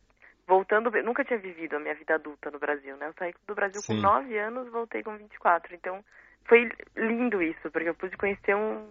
voltando, 0.47 0.95
eu 0.95 1.03
nunca 1.03 1.23
tinha 1.23 1.39
vivido 1.39 1.75
a 1.75 1.79
minha 1.79 1.95
vida 1.95 2.15
adulta 2.15 2.51
no 2.51 2.59
Brasil, 2.59 2.95
né? 2.97 3.07
Eu 3.07 3.13
saí 3.13 3.33
do 3.47 3.55
Brasil 3.55 3.81
Sim. 3.81 3.95
com 3.95 4.01
9 4.01 4.37
anos, 4.37 4.69
voltei 4.69 5.01
com 5.01 5.15
24. 5.15 5.73
Então, 5.73 6.03
foi 6.45 6.69
lindo 6.95 7.41
isso, 7.41 7.71
porque 7.71 7.89
eu 7.89 7.95
pude 7.95 8.17
conhecer 8.17 8.55
um 8.55 8.87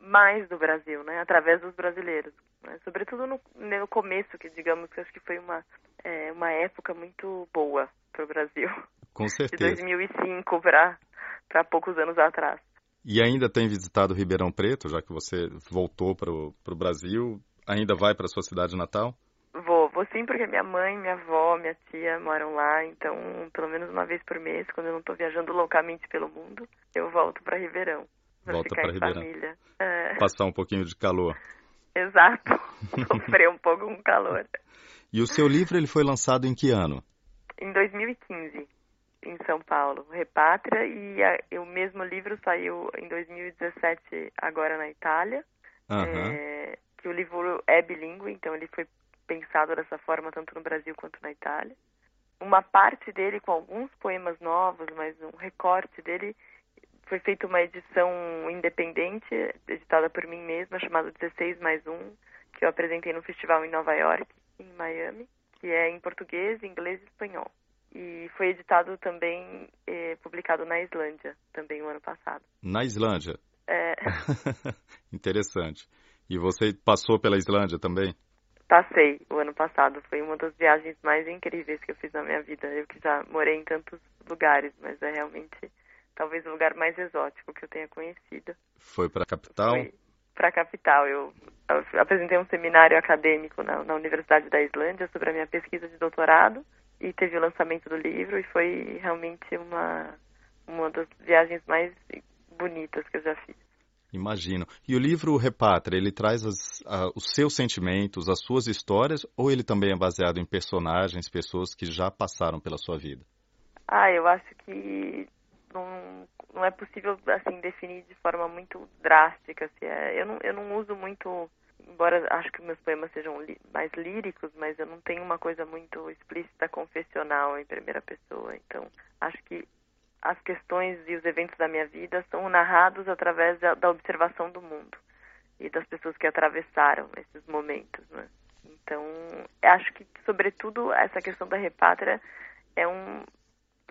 mais 0.00 0.48
do 0.48 0.58
Brasil, 0.58 1.02
né? 1.04 1.20
Através 1.20 1.60
dos 1.60 1.74
brasileiros. 1.74 2.32
Né? 2.64 2.78
Sobretudo 2.84 3.26
no, 3.26 3.40
no 3.54 3.88
começo, 3.88 4.38
que 4.38 4.50
digamos 4.50 4.90
que 4.90 5.00
acho 5.00 5.12
que 5.12 5.20
foi 5.20 5.38
uma, 5.38 5.64
é, 6.02 6.32
uma 6.32 6.50
época 6.50 6.94
muito 6.94 7.48
boa 7.52 7.88
para 8.12 8.24
o 8.24 8.28
Brasil. 8.28 8.68
Com 9.12 9.28
certeza. 9.28 9.74
De 9.74 9.82
2005 9.82 10.60
para 10.60 11.64
poucos 11.64 11.96
anos 11.98 12.18
atrás. 12.18 12.60
E 13.04 13.22
ainda 13.22 13.50
tem 13.50 13.68
visitado 13.68 14.14
Ribeirão 14.14 14.50
Preto, 14.50 14.88
já 14.88 15.02
que 15.02 15.12
você 15.12 15.48
voltou 15.70 16.16
para 16.16 16.30
o 16.30 16.76
Brasil? 16.76 17.38
Ainda 17.68 17.94
vai 17.94 18.14
para 18.14 18.26
sua 18.26 18.42
cidade 18.42 18.76
natal? 18.76 19.14
Vou, 19.52 19.88
vou 19.90 20.04
sim, 20.06 20.24
porque 20.26 20.46
minha 20.46 20.64
mãe, 20.64 20.98
minha 20.98 21.12
avó, 21.12 21.56
minha 21.56 21.76
tia 21.90 22.18
moram 22.18 22.54
lá, 22.54 22.84
então 22.86 23.14
pelo 23.52 23.68
menos 23.68 23.88
uma 23.90 24.04
vez 24.04 24.20
por 24.24 24.40
mês, 24.40 24.66
quando 24.74 24.86
eu 24.86 24.92
não 24.92 24.98
estou 25.00 25.14
viajando 25.14 25.52
loucamente 25.52 26.08
pelo 26.08 26.28
mundo, 26.28 26.66
eu 26.94 27.08
volto 27.10 27.42
para 27.44 27.58
Ribeirão. 27.58 28.04
Volta 28.44 28.74
para 28.74 28.90
Ribeirão. 28.90 29.54
É. 29.78 30.14
Passar 30.16 30.46
um 30.46 30.52
pouquinho 30.52 30.84
de 30.84 30.96
calor. 30.96 31.36
Exato, 31.94 32.60
sofrer 33.06 33.48
um 33.48 33.58
pouco 33.58 33.86
com 33.86 34.02
calor. 34.02 34.46
E 35.12 35.20
o 35.20 35.26
seu 35.26 35.46
livro 35.46 35.76
ele 35.76 35.86
foi 35.86 36.02
lançado 36.02 36.46
em 36.46 36.54
que 36.54 36.70
ano? 36.70 37.02
Em 37.60 37.72
2015, 37.72 38.68
em 39.24 39.36
São 39.46 39.60
Paulo, 39.60 40.06
Repátria, 40.10 40.84
e, 40.84 41.22
a, 41.22 41.38
e 41.52 41.58
o 41.58 41.64
mesmo 41.64 42.02
livro 42.02 42.38
saiu 42.44 42.90
em 42.98 43.08
2017 43.08 44.32
agora 44.38 44.76
na 44.76 44.88
Itália. 44.88 45.44
Uhum. 45.88 46.32
É, 46.32 46.78
que 46.98 47.08
o 47.08 47.12
livro 47.12 47.62
é 47.66 47.82
bilíngue, 47.82 48.32
então 48.32 48.54
ele 48.54 48.66
foi 48.68 48.86
pensado 49.26 49.76
dessa 49.76 49.98
forma 49.98 50.32
tanto 50.32 50.54
no 50.54 50.62
Brasil 50.62 50.94
quanto 50.96 51.18
na 51.22 51.30
Itália. 51.30 51.76
Uma 52.40 52.62
parte 52.62 53.12
dele 53.12 53.40
com 53.40 53.52
alguns 53.52 53.90
poemas 54.00 54.38
novos, 54.40 54.86
mas 54.96 55.14
um 55.22 55.36
recorte 55.36 56.02
dele 56.02 56.34
foi 57.06 57.18
feita 57.20 57.46
uma 57.46 57.60
edição 57.60 58.10
independente, 58.50 59.26
editada 59.68 60.08
por 60.10 60.26
mim 60.26 60.42
mesma, 60.42 60.78
chamada 60.78 61.12
16 61.12 61.60
mais 61.60 61.86
1, 61.86 62.12
que 62.56 62.64
eu 62.64 62.68
apresentei 62.68 63.12
no 63.12 63.22
festival 63.22 63.64
em 63.64 63.70
Nova 63.70 63.92
York, 63.94 64.26
em 64.58 64.72
Miami, 64.74 65.28
que 65.60 65.68
é 65.68 65.90
em 65.90 66.00
português, 66.00 66.62
inglês 66.62 67.00
e 67.00 67.04
espanhol. 67.04 67.50
E 67.94 68.28
foi 68.36 68.48
editado 68.48 68.98
também, 68.98 69.68
eh, 69.86 70.16
publicado 70.22 70.64
na 70.64 70.80
Islândia, 70.80 71.36
também 71.52 71.80
o 71.80 71.88
ano 71.88 72.00
passado. 72.00 72.42
Na 72.62 72.82
Islândia? 72.82 73.38
É. 73.68 73.94
Interessante. 75.12 75.88
E 76.28 76.38
você 76.38 76.72
passou 76.84 77.20
pela 77.20 77.36
Islândia 77.36 77.78
também? 77.78 78.14
Passei 78.66 79.20
o 79.30 79.38
ano 79.38 79.54
passado. 79.54 80.02
Foi 80.08 80.22
uma 80.22 80.36
das 80.36 80.56
viagens 80.56 80.96
mais 81.02 81.28
incríveis 81.28 81.80
que 81.80 81.92
eu 81.92 81.96
fiz 81.96 82.12
na 82.12 82.24
minha 82.24 82.42
vida. 82.42 82.66
Eu 82.66 82.86
que 82.86 82.98
já 82.98 83.22
morei 83.30 83.56
em 83.56 83.64
tantos 83.64 84.00
lugares, 84.28 84.72
mas 84.80 85.00
é 85.02 85.12
realmente 85.12 85.70
talvez 86.14 86.44
o 86.46 86.50
lugar 86.50 86.74
mais 86.74 86.96
exótico 86.98 87.52
que 87.52 87.64
eu 87.64 87.68
tenha 87.68 87.88
conhecido. 87.88 88.54
Foi 88.78 89.08
para 89.08 89.22
a 89.22 89.26
capital? 89.26 89.74
Foi 89.74 89.94
para 90.34 90.48
a 90.48 90.52
capital. 90.52 91.06
Eu, 91.06 91.32
apresentei 91.98 92.38
um 92.38 92.46
seminário 92.46 92.98
acadêmico 92.98 93.62
na, 93.62 93.84
na 93.84 93.94
Universidade 93.94 94.50
da 94.50 94.60
Islândia 94.60 95.08
sobre 95.12 95.30
a 95.30 95.32
minha 95.32 95.46
pesquisa 95.46 95.88
de 95.88 95.96
doutorado 95.96 96.64
e 97.00 97.12
teve 97.12 97.36
o 97.36 97.40
lançamento 97.40 97.88
do 97.88 97.96
livro 97.96 98.38
e 98.38 98.42
foi 98.44 98.98
realmente 99.00 99.56
uma 99.56 100.14
uma 100.66 100.90
das 100.90 101.06
viagens 101.20 101.62
mais 101.66 101.92
bonitas 102.56 103.06
que 103.08 103.18
eu 103.18 103.22
já 103.22 103.36
fiz. 103.46 103.56
Imagino. 104.12 104.64
E 104.88 104.94
o 104.94 104.98
livro 104.98 105.36
Repátria, 105.36 105.98
ele 105.98 106.12
traz 106.12 106.44
as, 106.46 106.82
a, 106.86 107.08
os 107.16 107.34
seus 107.34 107.54
sentimentos, 107.54 108.28
as 108.28 108.40
suas 108.40 108.66
histórias, 108.68 109.26
ou 109.36 109.50
ele 109.50 109.64
também 109.64 109.90
é 109.90 109.98
baseado 109.98 110.38
em 110.38 110.46
personagens, 110.46 111.28
pessoas 111.28 111.74
que 111.74 111.86
já 111.86 112.10
passaram 112.10 112.60
pela 112.60 112.78
sua 112.78 112.96
vida? 112.96 113.24
Ah, 113.88 114.10
eu 114.10 114.26
acho 114.26 114.54
que 114.64 115.28
não, 115.74 116.28
não 116.54 116.64
é 116.64 116.70
possível 116.70 117.18
assim 117.26 117.60
definir 117.60 118.02
de 118.04 118.14
forma 118.16 118.48
muito 118.48 118.88
drástica. 119.02 119.68
Se 119.78 119.84
é, 119.84 120.20
eu, 120.20 120.24
não, 120.24 120.38
eu 120.42 120.54
não 120.54 120.76
uso 120.76 120.94
muito, 120.94 121.50
embora 121.86 122.26
acho 122.30 122.50
que 122.52 122.62
meus 122.62 122.78
poemas 122.78 123.10
sejam 123.12 123.42
li, 123.42 123.60
mais 123.72 123.92
líricos, 123.94 124.50
mas 124.54 124.78
eu 124.78 124.86
não 124.86 125.00
tenho 125.00 125.22
uma 125.22 125.38
coisa 125.38 125.66
muito 125.66 126.08
explícita 126.10 126.68
confessional 126.68 127.58
em 127.58 127.64
primeira 127.64 128.00
pessoa. 128.00 128.56
Então, 128.56 128.86
acho 129.20 129.42
que 129.44 129.66
as 130.22 130.40
questões 130.40 130.98
e 131.06 131.16
os 131.16 131.24
eventos 131.24 131.58
da 131.58 131.68
minha 131.68 131.86
vida 131.86 132.24
são 132.30 132.48
narrados 132.48 133.06
através 133.08 133.58
da, 133.58 133.74
da 133.74 133.90
observação 133.90 134.50
do 134.50 134.62
mundo 134.62 134.96
e 135.60 135.68
das 135.68 135.86
pessoas 135.86 136.16
que 136.16 136.26
atravessaram 136.26 137.10
esses 137.16 137.46
momentos, 137.46 138.08
né? 138.10 138.26
Então, 138.64 139.04
acho 139.62 139.92
que, 139.92 140.06
sobretudo, 140.24 140.92
essa 140.92 141.20
questão 141.20 141.46
da 141.46 141.56
repátria 141.56 142.20
é 142.74 142.86
um 142.86 143.22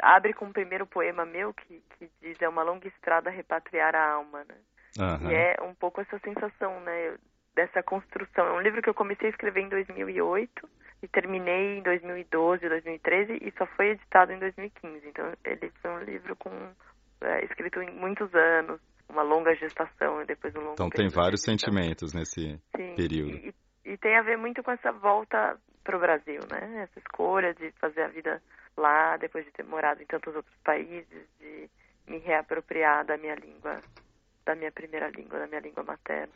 abre 0.02 0.34
com 0.34 0.46
o 0.46 0.54
primeiro 0.54 0.86
poema 0.86 1.26
meu 1.26 1.54
que, 1.54 1.82
que 1.98 2.10
diz 2.22 2.42
é 2.42 2.50
uma 2.50 2.64
longa 2.64 2.88
estrada 2.88 3.30
repatriar 3.30 3.96
a 3.96 4.14
alma, 4.14 4.44
né? 4.44 4.56
Uhum. 5.00 5.32
E 5.32 5.34
é 5.34 5.58
um 5.62 5.74
pouco 5.74 6.02
essa 6.02 6.20
sensação, 6.20 6.80
né? 6.82 7.16
Dessa 7.56 7.84
construção. 7.84 8.48
É 8.48 8.54
um 8.54 8.62
livro 8.62 8.82
que 8.82 8.90
eu 8.90 8.94
comecei 8.94 9.28
a 9.28 9.30
escrever 9.30 9.62
em 9.62 9.70
2008 9.70 10.70
e 11.04 11.08
terminei 11.08 11.78
em 11.78 11.84
2012, 11.84 12.68
2013 12.68 13.34
e 13.42 13.54
só 13.58 13.66
foi 13.76 13.90
editado 13.90 14.32
em 14.32 14.40
2015. 14.40 15.08
Então 15.08 15.34
ele 15.44 15.72
foi 15.82 15.92
um 15.92 16.00
livro 16.00 16.36
com 16.36 16.50
é, 17.22 17.46
escrito 17.46 17.82
em 17.82 17.92
muitos 17.92 18.34
anos, 18.34 18.80
uma 19.10 19.22
longa 19.22 19.54
gestação 19.56 20.22
e 20.22 20.26
depois 20.26 20.56
um 20.56 20.60
longo 20.60 20.74
Então 20.74 20.90
tem 20.90 21.10
vários 21.10 21.44
sentimentos 21.44 22.14
nesse 22.14 22.58
Sim, 22.76 22.96
período. 22.96 23.36
E, 23.36 23.54
e, 23.86 23.98
tem 23.98 24.18
a 24.18 24.22
ver 24.22 24.38
muito 24.38 24.64
com 24.64 24.72
essa 24.72 24.92
volta 24.92 25.58
para 25.84 25.98
o 25.98 26.00
Brasil, 26.00 26.40
né? 26.50 26.84
Essa 26.84 27.00
escolha 27.00 27.54
de 27.54 27.72
fazer 27.74 28.02
a 28.02 28.08
vida 28.08 28.42
lá 28.77 29.18
depois 29.18 29.46
de 29.46 29.51
ter 29.51 29.63
morado 29.63 30.01
em 30.01 30.06
tantos 30.06 30.36
outros 30.36 30.56
países, 30.63 31.27
de 31.39 31.70
me 32.08 32.18
reapropriar 32.20 33.06
da 33.06 33.18
minha 33.18 33.36
língua, 33.36 33.82
da 34.46 34.56
minha 34.56 34.72
primeira 34.72 35.10
língua, 35.10 35.39
da 35.39 35.48
minha 35.48 35.62
língua 35.62 35.84
materna. 35.84 36.34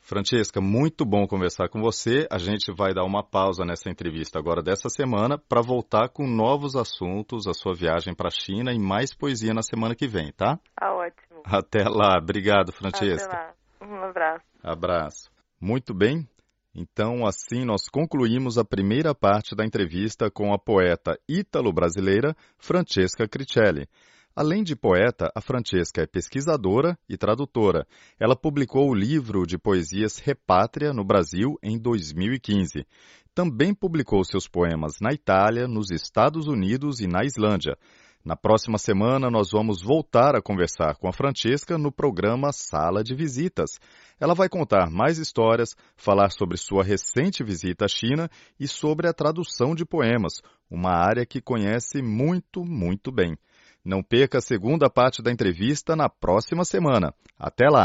Francesca, 0.00 0.60
muito 0.60 1.04
bom 1.04 1.26
conversar 1.26 1.68
com 1.68 1.80
você. 1.80 2.28
A 2.30 2.38
gente 2.38 2.72
vai 2.72 2.94
dar 2.94 3.02
uma 3.02 3.24
pausa 3.24 3.64
nessa 3.64 3.90
entrevista 3.90 4.38
agora 4.38 4.62
dessa 4.62 4.88
semana 4.88 5.36
para 5.36 5.60
voltar 5.60 6.10
com 6.10 6.28
novos 6.28 6.76
assuntos, 6.76 7.48
a 7.48 7.52
sua 7.52 7.74
viagem 7.74 8.14
para 8.14 8.28
a 8.28 8.30
China 8.30 8.72
e 8.72 8.78
mais 8.78 9.12
poesia 9.12 9.52
na 9.52 9.62
semana 9.62 9.96
que 9.96 10.06
vem, 10.06 10.30
tá? 10.30 10.60
Ah, 10.80 10.94
ótimo. 10.94 11.42
Até 11.44 11.88
lá. 11.88 12.18
Obrigado, 12.22 12.72
Francesca. 12.72 13.26
Até 13.26 13.36
lá. 13.36 13.54
Um 13.82 14.04
abraço. 14.04 14.44
Abraço. 14.62 15.30
Muito 15.60 15.92
bem. 15.92 16.28
Então, 16.78 17.24
assim 17.24 17.64
nós 17.64 17.88
concluímos 17.88 18.58
a 18.58 18.64
primeira 18.64 19.14
parte 19.14 19.56
da 19.56 19.64
entrevista 19.64 20.30
com 20.30 20.52
a 20.52 20.58
poeta 20.58 21.18
ítalo-brasileira 21.26 22.36
Francesca 22.58 23.26
Cricelli. 23.26 23.88
Além 24.34 24.62
de 24.62 24.76
poeta, 24.76 25.32
a 25.34 25.40
Francesca 25.40 26.02
é 26.02 26.06
pesquisadora 26.06 26.98
e 27.08 27.16
tradutora. 27.16 27.86
Ela 28.20 28.36
publicou 28.36 28.90
o 28.90 28.94
livro 28.94 29.46
de 29.46 29.56
poesias 29.56 30.18
Repátria 30.18 30.92
no 30.92 31.02
Brasil 31.02 31.56
em 31.62 31.78
2015. 31.78 32.86
Também 33.34 33.74
publicou 33.74 34.22
seus 34.22 34.46
poemas 34.46 34.96
na 35.00 35.14
Itália, 35.14 35.66
nos 35.66 35.90
Estados 35.90 36.46
Unidos 36.46 37.00
e 37.00 37.06
na 37.06 37.24
Islândia. 37.24 37.78
Na 38.26 38.34
próxima 38.34 38.76
semana, 38.76 39.30
nós 39.30 39.52
vamos 39.52 39.80
voltar 39.80 40.34
a 40.34 40.42
conversar 40.42 40.96
com 40.96 41.06
a 41.06 41.12
Francesca 41.12 41.78
no 41.78 41.92
programa 41.92 42.50
Sala 42.52 43.04
de 43.04 43.14
Visitas. 43.14 43.78
Ela 44.18 44.34
vai 44.34 44.48
contar 44.48 44.90
mais 44.90 45.18
histórias, 45.18 45.76
falar 45.96 46.32
sobre 46.32 46.56
sua 46.56 46.82
recente 46.82 47.44
visita 47.44 47.84
à 47.84 47.88
China 47.88 48.28
e 48.58 48.66
sobre 48.66 49.06
a 49.06 49.12
tradução 49.12 49.76
de 49.76 49.84
poemas, 49.84 50.42
uma 50.68 50.90
área 50.90 51.24
que 51.24 51.40
conhece 51.40 52.02
muito, 52.02 52.64
muito 52.64 53.12
bem. 53.12 53.38
Não 53.84 54.02
perca 54.02 54.38
a 54.38 54.42
segunda 54.42 54.90
parte 54.90 55.22
da 55.22 55.30
entrevista 55.30 55.94
na 55.94 56.08
próxima 56.08 56.64
semana. 56.64 57.14
Até 57.38 57.68
lá! 57.70 57.84